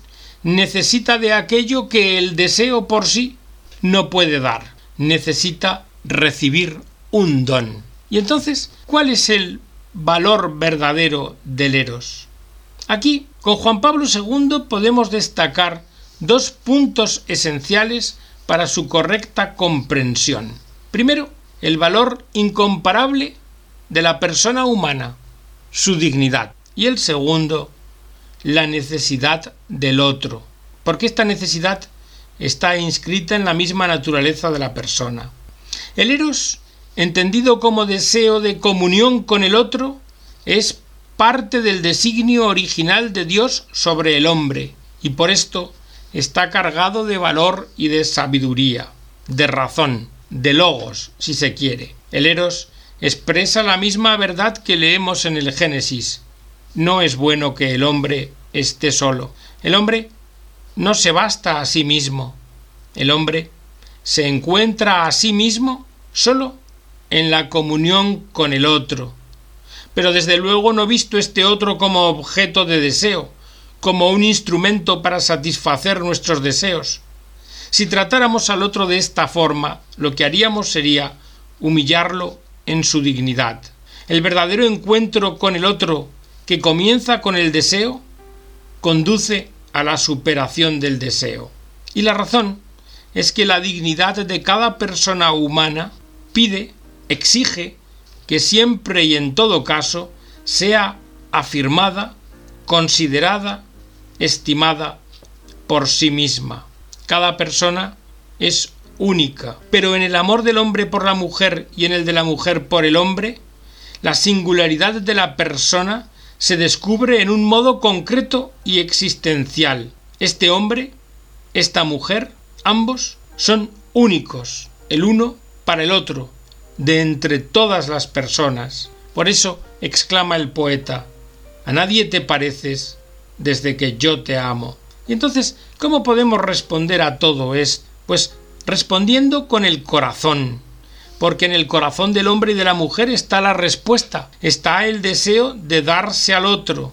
necesita 0.43 1.19
de 1.19 1.35
aquello 1.35 1.91
que 1.91 2.17
el 2.17 2.37
deseo 2.37 2.89
por 2.89 3.05
sí 3.05 3.37
no 3.83 4.09
puede 4.09 4.41
dar. 4.41 4.73
Necesita 4.97 5.85
recibir 6.05 6.81
un 7.11 7.45
don. 7.45 7.83
Y 8.09 8.17
entonces, 8.17 8.71
¿cuál 8.87 9.11
es 9.11 9.29
el 9.29 9.61
valor 9.93 10.59
verdadero 10.59 11.37
del 11.45 11.75
eros? 11.75 12.29
Aquí, 12.89 13.27
con 13.41 13.57
Juan 13.57 13.81
Pablo 13.81 14.05
II 14.07 14.65
podemos 14.69 15.11
destacar 15.11 15.83
dos 16.21 16.51
puntos 16.51 17.25
esenciales 17.27 18.19
para 18.47 18.67
su 18.67 18.89
correcta 18.89 19.55
comprensión. 19.55 20.53
Primero, 20.91 21.31
el 21.63 21.79
valor 21.79 22.25
incomparable 22.33 23.37
de 23.89 24.03
la 24.03 24.21
persona 24.21 24.65
humana, 24.65 25.17
su 25.71 25.97
dignidad. 25.97 26.53
Y 26.75 26.87
el 26.87 26.99
segundo, 26.99 27.71
la 28.43 28.67
necesidad 28.67 29.53
del 29.69 30.01
otro, 30.01 30.43
porque 30.85 31.07
esta 31.07 31.25
necesidad 31.25 31.85
está 32.39 32.77
inscrita 32.77 33.37
en 33.37 33.45
la 33.45 33.55
misma 33.55 33.87
naturaleza 33.87 34.51
de 34.51 34.59
la 34.59 34.73
persona. 34.73 35.31
El 35.97 36.11
eros, 36.11 36.61
entendido 36.97 37.61
como 37.61 37.87
deseo 37.87 38.41
de 38.41 38.59
comunión 38.59 39.23
con 39.23 39.45
el 39.45 39.55
otro, 39.55 39.99
es 40.47 40.81
parte 41.21 41.61
del 41.61 41.83
designio 41.83 42.47
original 42.47 43.13
de 43.13 43.27
Dios 43.27 43.67
sobre 43.73 44.17
el 44.17 44.27
hombre, 44.27 44.75
y 45.03 45.11
por 45.11 45.31
esto 45.31 45.75
está 46.15 46.49
cargado 46.49 47.05
de 47.05 47.19
valor 47.19 47.69
y 47.77 47.89
de 47.89 48.07
sabiduría, 48.07 48.89
de 49.27 49.47
razón, 49.47 50.09
de 50.31 50.55
logos, 50.55 51.11
si 51.19 51.35
se 51.35 51.53
quiere. 51.53 51.95
El 52.11 52.25
Eros 52.25 52.69
expresa 53.03 53.63
la 53.63 53.77
misma 53.77 54.17
verdad 54.17 54.57
que 54.57 54.79
leemos 54.79 55.27
en 55.27 55.37
el 55.37 55.53
Génesis. 55.53 56.23
No 56.75 57.03
es 57.03 57.17
bueno 57.17 57.55
que 57.55 57.75
el 57.75 57.83
hombre 57.83 58.33
esté 58.55 58.91
solo. 58.91 59.35
El 59.63 59.75
hombre 59.75 60.09
no 60.75 60.95
se 60.95 61.13
basta 61.13 61.61
a 61.61 61.67
sí 61.67 61.85
mismo. 61.85 62.35
El 62.95 63.11
hombre 63.11 63.51
se 64.05 64.27
encuentra 64.27 65.05
a 65.05 65.13
sí 65.13 65.35
mismo 65.35 65.85
solo 66.15 66.55
en 67.11 67.31
la 67.31 67.51
comunión 67.51 68.21
con 68.33 68.55
el 68.55 68.65
otro, 68.65 69.13
pero 69.95 70.13
desde 70.13 70.37
luego 70.37 70.73
no 70.73 70.87
visto 70.87 71.19
este 71.19 71.45
otro 71.45 71.79
como 71.79 72.09
objeto 72.09 72.65
de 72.65 72.81
deseo, 72.81 73.31
como 73.81 74.11
un 74.11 74.23
instrumento 74.23 75.03
para 75.03 75.21
satisfacer 75.21 76.01
nuestros 76.01 76.43
deseos. 76.43 77.01
Si 77.71 77.87
tratáramos 77.87 78.51
al 78.51 78.63
otro 78.63 78.87
de 78.87 78.99
esta 78.99 79.29
forma, 79.29 79.81
lo 79.97 80.15
que 80.15 80.25
haríamos 80.25 80.69
sería 80.69 81.15
humillarlo 81.61 82.39
en 82.67 82.85
su 82.85 83.01
dignidad. 83.01 83.63
El 84.09 84.23
verdadero 84.23 84.67
encuentro 84.67 85.39
con 85.39 85.57
el 85.57 85.65
otro, 85.65 86.09
que 86.47 86.59
comienza 86.59 87.21
con 87.21 87.37
el 87.37 87.53
deseo, 87.53 88.01
conduce 88.81 89.51
a 89.73 89.85
la 89.85 89.97
superación 89.97 90.81
del 90.81 90.99
deseo. 90.99 91.51
Y 91.95 92.03
la 92.03 92.15
razón 92.15 92.61
es 93.15 93.33
que 93.33 93.45
la 93.45 93.61
dignidad 93.61 94.17
de 94.17 94.43
cada 94.43 94.79
persona 94.79 95.33
humana 95.33 95.93
pide, 96.33 96.73
exige, 97.09 97.77
que 98.31 98.39
siempre 98.39 99.03
y 99.03 99.17
en 99.17 99.35
todo 99.35 99.65
caso 99.65 100.13
sea 100.45 100.99
afirmada, 101.33 102.15
considerada, 102.65 103.65
estimada 104.21 105.01
por 105.67 105.89
sí 105.89 106.13
misma. 106.13 106.65
Cada 107.07 107.37
persona 107.37 107.97
es 108.39 108.73
única, 108.99 109.57
pero 109.73 109.97
en 109.97 110.03
el 110.03 110.15
amor 110.15 110.45
del 110.45 110.59
hombre 110.59 110.87
por 110.87 111.05
la 111.05 111.15
mujer 111.15 111.69
y 111.77 111.87
en 111.87 111.93
el 111.93 112.05
de 112.05 112.13
la 112.13 112.23
mujer 112.23 112.69
por 112.69 112.85
el 112.85 112.95
hombre, 112.95 113.41
la 114.01 114.15
singularidad 114.15 114.95
de 114.95 115.15
la 115.15 115.35
persona 115.35 116.09
se 116.39 116.57
descubre 116.57 117.23
en 117.23 117.31
un 117.31 117.43
modo 117.43 117.81
concreto 117.81 118.53
y 118.63 118.79
existencial. 118.79 119.91
Este 120.21 120.51
hombre, 120.51 120.93
esta 121.53 121.83
mujer, 121.83 122.31
ambos 122.63 123.19
son 123.35 123.73
únicos, 123.93 124.69
el 124.89 125.03
uno 125.03 125.35
para 125.65 125.83
el 125.83 125.91
otro, 125.91 126.31
de 126.81 127.03
entre 127.03 127.39
todas 127.39 127.89
las 127.89 128.07
personas. 128.07 128.91
Por 129.15 129.29
eso 129.29 129.61
exclama 129.83 130.37
el 130.37 130.51
poeta, 130.51 131.07
a 131.67 131.73
nadie 131.73 132.07
te 132.07 132.23
pareces 132.23 132.97
desde 133.37 133.77
que 133.77 133.99
yo 133.99 134.23
te 134.23 134.39
amo. 134.39 134.77
Y 135.07 135.13
entonces, 135.13 135.57
¿cómo 135.79 136.03
podemos 136.03 136.41
responder 136.41 137.03
a 137.03 137.19
todo 137.19 137.55
esto? 137.55 137.85
Pues 138.07 138.35
respondiendo 138.67 139.47
con 139.47 139.65
el 139.65 139.83
corazón, 139.83 140.63
porque 141.19 141.45
en 141.45 141.53
el 141.53 141.67
corazón 141.67 142.15
del 142.15 142.29
hombre 142.29 142.53
y 142.53 142.55
de 142.55 142.65
la 142.65 142.75
mujer 142.75 143.11
está 143.11 143.43
la 143.43 143.53
respuesta, 143.53 144.31
está 144.41 144.87
el 144.87 145.03
deseo 145.03 145.53
de 145.53 145.83
darse 145.83 146.33
al 146.33 146.47
otro, 146.47 146.93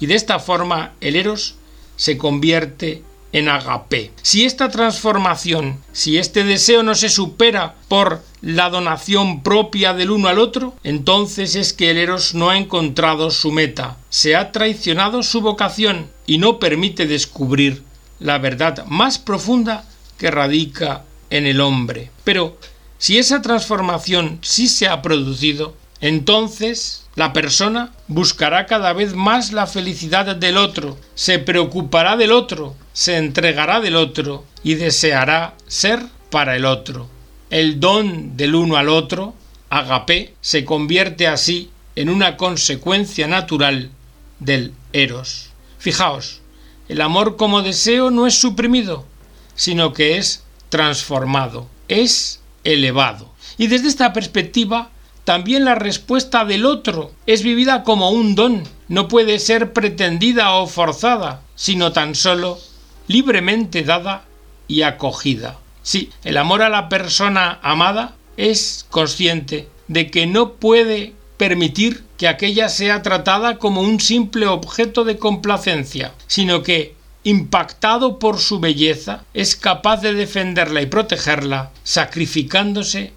y 0.00 0.06
de 0.06 0.14
esta 0.14 0.38
forma 0.38 0.94
el 1.00 1.14
eros 1.14 1.56
se 1.96 2.16
convierte 2.16 3.02
en 3.32 3.48
agape. 3.48 4.12
Si 4.22 4.44
esta 4.44 4.70
transformación, 4.70 5.82
si 5.92 6.18
este 6.18 6.44
deseo 6.44 6.82
no 6.82 6.94
se 6.94 7.08
supera 7.08 7.74
por 7.88 8.22
la 8.40 8.70
donación 8.70 9.42
propia 9.42 9.92
del 9.92 10.10
uno 10.10 10.28
al 10.28 10.38
otro, 10.38 10.74
entonces 10.84 11.54
es 11.56 11.72
que 11.72 11.90
el 11.90 11.98
Eros 11.98 12.34
no 12.34 12.50
ha 12.50 12.58
encontrado 12.58 13.30
su 13.30 13.52
meta, 13.52 13.96
se 14.08 14.36
ha 14.36 14.52
traicionado 14.52 15.22
su 15.22 15.40
vocación 15.40 16.10
y 16.26 16.38
no 16.38 16.58
permite 16.58 17.06
descubrir 17.06 17.82
la 18.18 18.38
verdad 18.38 18.84
más 18.86 19.18
profunda 19.18 19.84
que 20.18 20.30
radica 20.30 21.04
en 21.30 21.46
el 21.46 21.60
hombre. 21.60 22.10
Pero 22.24 22.56
si 22.98 23.18
esa 23.18 23.42
transformación 23.42 24.38
sí 24.42 24.68
se 24.68 24.88
ha 24.88 25.02
producido, 25.02 25.74
entonces 26.00 27.06
la 27.14 27.32
persona 27.32 27.92
buscará 28.08 28.66
cada 28.66 28.92
vez 28.92 29.14
más 29.14 29.52
la 29.52 29.66
felicidad 29.66 30.36
del 30.36 30.58
otro, 30.58 30.98
se 31.14 31.38
preocupará 31.38 32.16
del 32.16 32.32
otro, 32.32 32.74
se 32.92 33.16
entregará 33.16 33.80
del 33.80 33.96
otro 33.96 34.44
y 34.62 34.74
deseará 34.74 35.54
ser 35.66 36.02
para 36.30 36.56
el 36.56 36.66
otro. 36.66 37.08
El 37.48 37.80
don 37.80 38.36
del 38.36 38.54
uno 38.54 38.76
al 38.76 38.88
otro, 38.88 39.34
agape, 39.70 40.34
se 40.40 40.64
convierte 40.64 41.26
así 41.26 41.70
en 41.94 42.10
una 42.10 42.36
consecuencia 42.36 43.26
natural 43.26 43.90
del 44.38 44.74
eros. 44.92 45.50
Fijaos, 45.78 46.40
el 46.88 47.00
amor 47.00 47.36
como 47.36 47.62
deseo 47.62 48.10
no 48.10 48.26
es 48.26 48.34
suprimido, 48.34 49.06
sino 49.54 49.92
que 49.92 50.18
es 50.18 50.44
transformado, 50.68 51.68
es 51.88 52.40
elevado. 52.64 53.32
Y 53.56 53.68
desde 53.68 53.88
esta 53.88 54.12
perspectiva, 54.12 54.90
también 55.26 55.64
la 55.64 55.74
respuesta 55.74 56.44
del 56.44 56.64
otro 56.64 57.10
es 57.26 57.42
vivida 57.42 57.82
como 57.82 58.10
un 58.10 58.36
don, 58.36 58.62
no 58.86 59.08
puede 59.08 59.40
ser 59.40 59.72
pretendida 59.72 60.52
o 60.52 60.68
forzada, 60.68 61.42
sino 61.56 61.90
tan 61.90 62.14
solo 62.14 62.60
libremente 63.08 63.82
dada 63.82 64.22
y 64.68 64.82
acogida. 64.82 65.58
Sí, 65.82 66.10
el 66.22 66.36
amor 66.36 66.62
a 66.62 66.68
la 66.68 66.88
persona 66.88 67.58
amada 67.64 68.14
es 68.36 68.86
consciente 68.88 69.68
de 69.88 70.12
que 70.12 70.28
no 70.28 70.52
puede 70.52 71.14
permitir 71.38 72.04
que 72.18 72.28
aquella 72.28 72.68
sea 72.68 73.02
tratada 73.02 73.58
como 73.58 73.80
un 73.80 73.98
simple 73.98 74.46
objeto 74.46 75.02
de 75.02 75.18
complacencia, 75.18 76.14
sino 76.28 76.62
que, 76.62 76.94
impactado 77.24 78.20
por 78.20 78.38
su 78.38 78.60
belleza, 78.60 79.24
es 79.34 79.56
capaz 79.56 80.02
de 80.02 80.14
defenderla 80.14 80.82
y 80.82 80.86
protegerla, 80.86 81.72
sacrificándose 81.82 83.12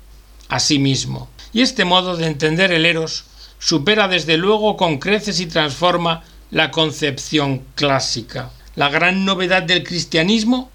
a 0.47 0.59
sí 0.59 0.79
mismo. 0.79 1.29
Y 1.53 1.61
este 1.61 1.85
modo 1.85 2.15
de 2.15 2.27
entender 2.27 2.71
el 2.71 2.85
eros 2.85 3.25
supera 3.59 4.07
desde 4.07 4.37
luego 4.37 4.77
con 4.77 4.99
creces 4.99 5.39
y 5.39 5.47
transforma 5.47 6.23
la 6.51 6.71
concepción 6.71 7.63
clásica. 7.75 8.51
La 8.75 8.89
gran 8.89 9.25
novedad 9.25 9.63
del 9.63 9.83
cristianismo 9.83 10.69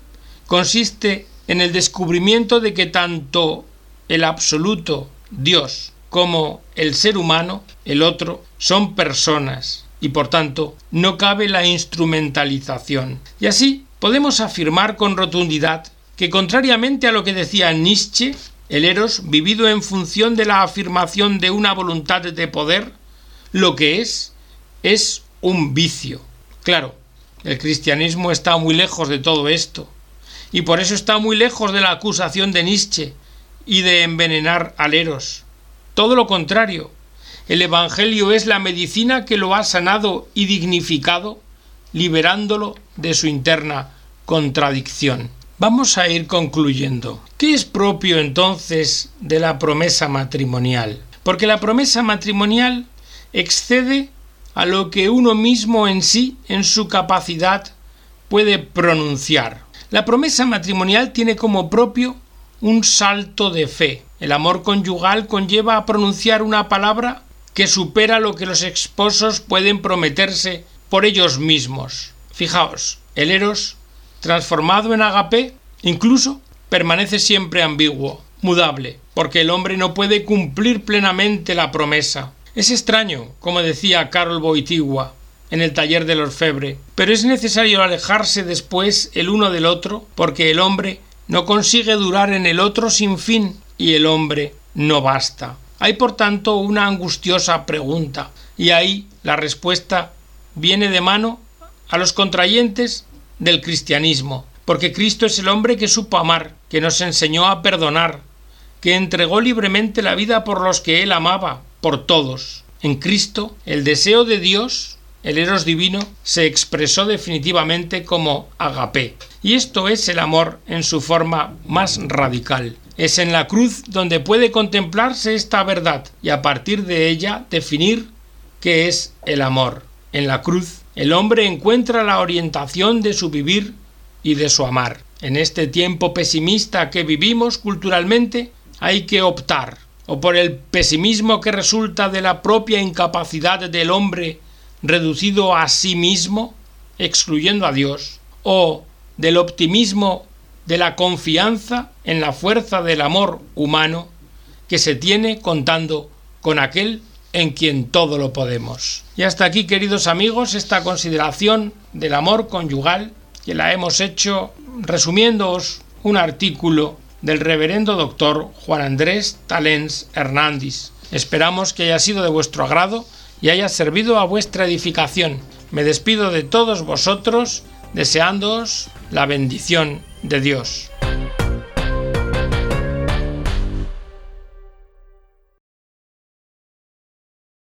consiste 0.47 1.27
en 1.49 1.61
el 1.61 1.73
descubrimiento 1.73 2.61
de 2.61 2.75
que 2.75 2.87
tanto 2.87 3.65
el 4.09 4.25
absoluto 4.25 5.09
Dios 5.31 5.93
como 6.11 6.61
el 6.77 6.95
ser 6.95 7.17
humano, 7.17 7.65
el 7.85 8.03
otro, 8.03 8.45
son 8.59 8.95
personas 8.95 9.85
y 10.01 10.11
por 10.11 10.29
tanto 10.29 10.77
no 10.91 11.19
cabe 11.19 11.49
la 11.49 11.67
instrumentalización. 11.67 13.21
Y 13.41 13.47
así 13.47 13.85
podemos 13.99 14.41
afirmar 14.41 14.97
con 14.97 15.17
rotundidad 15.17 15.91
que 16.17 16.31
contrariamente 16.31 17.09
a 17.09 17.13
lo 17.13 17.25
que 17.25 17.33
decía 17.33 17.73
Nietzsche, 17.73 18.35
el 18.75 18.85
eros, 18.85 19.31
vivido 19.31 19.69
en 19.69 19.85
función 19.85 20.35
de 20.35 20.47
la 20.47 20.65
afirmación 20.65 21.39
de 21.39 21.53
una 21.53 21.73
voluntad 21.73 22.23
de 22.23 22.49
poder, 22.49 22.91
lo 23.53 23.77
que 23.77 24.01
es, 24.01 24.33
es 24.83 25.23
un 25.41 25.75
vicio. 25.75 26.21
Claro, 26.65 26.93
el 27.45 27.57
cristianismo 27.59 28.33
está 28.33 28.57
muy 28.57 28.75
lejos 28.75 29.09
de 29.09 29.21
todo 29.21 29.49
esto, 29.49 29.89
y 30.51 30.63
por 30.63 30.81
eso 30.81 30.97
está 30.97 31.19
muy 31.19 31.37
lejos 31.37 31.73
de 31.73 31.83
la 31.83 31.93
acusación 31.93 32.51
de 32.51 32.65
Nietzsche 32.65 33.15
y 33.65 33.83
de 33.83 34.03
envenenar 34.03 34.75
al 34.77 34.95
eros. 34.95 35.45
Todo 35.95 36.17
lo 36.17 36.27
contrario, 36.27 36.91
el 37.47 37.63
Evangelio 37.63 38.33
es 38.33 38.45
la 38.45 38.59
medicina 38.59 39.25
que 39.25 39.37
lo 39.37 39.55
ha 39.55 39.63
sanado 39.63 40.27
y 40.35 40.47
dignificado, 40.47 41.39
liberándolo 41.93 42.75
de 42.97 43.15
su 43.15 43.29
interna 43.29 43.91
contradicción. 44.25 45.31
Vamos 45.57 45.99
a 45.99 46.09
ir 46.09 46.27
concluyendo. 46.27 47.23
¿Qué 47.37 47.55
es 47.55 47.65
propio 47.65 48.19
entonces 48.19 49.13
de 49.21 49.39
la 49.39 49.61
promesa 49.61 50.09
matrimonial? 50.09 51.01
Porque 51.23 51.47
la 51.47 51.61
promesa 51.61 52.03
matrimonial 52.03 52.87
excede 53.33 54.11
a 54.57 54.67
lo 54.67 54.91
que 54.91 55.11
uno 55.11 55.37
mismo 55.37 55.87
en 55.87 56.03
sí, 56.03 56.37
en 56.49 56.65
su 56.65 56.89
capacidad, 56.89 57.73
puede 58.29 58.59
pronunciar. 58.59 59.63
La 59.91 60.05
promesa 60.05 60.45
matrimonial 60.45 61.13
tiene 61.13 61.37
como 61.37 61.71
propio 61.71 62.17
un 62.61 62.83
salto 62.83 63.51
de 63.51 63.69
fe. 63.69 64.03
El 64.19 64.33
amor 64.33 64.65
conyugal 64.65 65.29
conlleva 65.29 65.77
a 65.77 65.87
pronunciar 65.87 66.43
una 66.43 66.69
palabra 66.69 67.23
que 67.55 67.69
supera 67.69 68.19
lo 68.19 68.35
que 68.35 68.47
los 68.47 68.63
esposos 68.63 69.39
pueden 69.39 69.83
prometerse 69.83 70.65
por 70.89 71.05
ellos 71.05 71.39
mismos. 71.39 72.11
Fijaos, 72.33 72.99
el 73.15 73.31
eros 73.31 73.77
transformado 74.25 74.95
en 74.95 75.03
agape, 75.03 75.53
incluso 75.83 76.41
permanece 76.71 77.19
siempre 77.19 77.63
ambiguo, 77.63 78.23
mudable, 78.41 78.99
porque 79.13 79.43
el 79.43 79.51
hombre 79.51 79.77
no 79.77 79.93
puede 79.93 80.25
cumplir 80.25 80.83
plenamente 80.83 81.55
la 81.55 81.71
promesa. 81.71 82.33
Es 82.55 82.71
extraño, 82.71 83.27
como 83.39 83.61
decía 83.61 84.09
Carol 84.09 84.41
Boitigua 84.41 85.13
en 85.51 85.61
el 85.61 85.75
taller 85.75 86.07
del 86.07 86.23
orfebre, 86.23 86.79
pero 86.95 87.13
es 87.13 87.27
necesario 87.27 87.83
alejarse 87.83 88.45
después 88.45 89.11
el 89.13 89.29
uno 89.29 89.51
del 89.51 89.67
otro, 89.67 90.07
porque 90.15 90.51
el 90.51 90.59
hombre 90.59 91.01
no 91.29 91.45
consigue 91.45 91.93
durar 91.93 92.33
en 92.33 92.47
el 92.47 92.61
otro 92.61 92.89
sin 92.89 93.19
fin 93.19 93.61
y 93.77 93.93
el 93.93 94.07
hombre 94.07 94.55
no 94.73 95.03
basta. 95.03 95.59
Hay 95.81 95.93
por 95.93 96.17
tanto 96.17 96.57
una 96.57 96.87
angustiosa 96.87 97.67
pregunta, 97.67 98.31
y 98.57 98.71
ahí 98.71 99.07
la 99.23 99.37
respuesta 99.37 100.13
viene 100.55 100.89
de 100.89 101.03
mano 101.03 101.41
a 101.91 101.99
los 101.99 102.15
contrayentes 102.15 103.05
del 103.39 103.61
cristianismo, 103.61 104.47
porque 104.65 104.93
Cristo 104.93 105.27
es 105.27 105.39
el 105.39 105.49
hombre 105.49 105.77
que 105.77 105.89
supo 105.89 106.19
amar, 106.19 106.55
que 106.69 106.81
nos 106.81 107.01
enseñó 107.01 107.47
a 107.47 107.63
perdonar, 107.63 108.21
que 108.81 108.95
entregó 108.95 109.41
libremente 109.41 110.03
la 110.03 110.15
vida 110.15 110.45
por 110.45 110.61
los 110.61 110.81
que 110.81 111.03
él 111.03 111.13
amaba, 111.13 111.63
por 111.81 112.07
todos. 112.07 112.65
En 112.83 112.97
Cristo, 112.97 113.57
el 113.65 113.83
deseo 113.83 114.25
de 114.25 114.39
Dios, 114.39 114.99
el 115.23 115.39
eros 115.39 115.65
divino, 115.65 116.01
se 116.23 116.45
expresó 116.45 117.07
definitivamente 117.07 118.05
como 118.05 118.49
agape. 118.59 119.17
Y 119.43 119.55
esto 119.55 119.89
es 119.89 120.09
el 120.09 120.19
amor 120.19 120.61
en 120.67 120.83
su 120.83 121.01
forma 121.01 121.55
más 121.67 121.99
radical. 122.03 122.77
Es 122.97 123.19
en 123.19 123.33
la 123.33 123.47
cruz 123.47 123.85
donde 123.89 124.21
puede 124.21 124.51
contemplarse 124.51 125.35
esta 125.35 125.63
verdad 125.65 126.07
y 126.23 126.29
a 126.29 126.43
partir 126.43 126.85
de 126.85 127.09
ella 127.09 127.47
definir 127.51 128.09
qué 128.61 128.87
es 128.87 129.15
el 129.27 129.43
amor. 129.43 129.83
En 130.13 130.27
la 130.27 130.43
cruz 130.43 130.84
el 130.95 131.13
hombre 131.13 131.47
encuentra 131.47 132.05
la 132.05 132.21
orientación 132.21 133.03
de 133.03 133.15
su 133.15 133.31
vivir 133.31 133.75
y 134.23 134.35
de 134.35 134.49
su 134.49 134.65
amar. 134.65 135.01
En 135.21 135.37
este 135.37 135.67
tiempo 135.67 136.15
pesimista 136.15 136.91
que 136.91 137.03
vivimos 137.03 137.59
culturalmente, 137.59 138.53
hay 138.81 139.03
que 139.03 139.23
optar 139.23 139.79
o 140.07 140.21
por 140.21 140.37
el 140.37 140.55
pesimismo 140.55 141.41
que 141.41 141.53
resulta 141.53 142.09
de 142.09 142.21
la 142.21 142.43
propia 142.43 142.81
incapacidad 142.81 143.71
del 143.71 143.91
hombre 143.91 144.41
reducido 144.83 145.57
a 145.57 145.69
sí 145.69 145.97
mismo, 145.97 146.55
excluyendo 146.99 147.67
a 147.67 147.73
Dios, 147.73 148.21
o 148.43 148.85
del 149.17 149.39
optimismo 149.39 150.27
de 150.67 150.79
la 150.79 150.95
confianza 150.97 151.91
en 152.05 152.21
la 152.21 152.33
fuerza 152.33 152.83
del 152.83 153.01
amor 153.01 153.41
humano 153.55 154.09
que 154.69 154.79
se 154.79 154.95
tiene 154.95 155.41
contando 155.41 156.11
con 156.43 156.59
aquel 156.59 157.01
en 157.35 157.51
quien 157.51 157.91
todo 157.91 158.17
lo 158.17 158.33
podemos. 158.33 159.03
Y 159.17 159.25
hasta 159.25 159.45
aquí, 159.45 159.67
queridos 159.67 160.07
amigos, 160.07 160.55
esta 160.55 160.83
consideración 160.83 161.75
del 161.93 162.15
amor 162.15 162.49
conyugal 162.49 163.13
que 163.45 163.55
la 163.55 163.73
hemos 163.73 164.01
hecho 164.01 164.53
resumiéndoos 164.81 165.83
un 166.05 166.17
artículo 166.17 166.97
del 167.23 167.41
reverendo 167.41 167.97
doctor 167.97 168.51
Juan 168.65 168.83
Andrés 168.83 169.39
Talens 169.47 170.09
Hernández. 170.15 170.93
Esperamos 171.11 171.73
que 171.73 171.85
haya 171.85 171.99
sido 171.99 172.23
de 172.23 172.31
vuestro 172.31 172.65
agrado 172.65 173.05
y 173.41 173.51
haya 173.51 173.69
servido 173.69 174.19
a 174.19 174.25
vuestra 174.25 174.65
edificación. 174.65 175.41
Me 175.73 175.83
despido 175.83 176.31
de 176.31 176.45
todos 176.45 176.83
vosotros 176.83 177.65
deseándoos 177.95 178.89
la 179.11 179.27
bendición 179.27 180.03
de 180.23 180.41
Dios. 180.41 180.91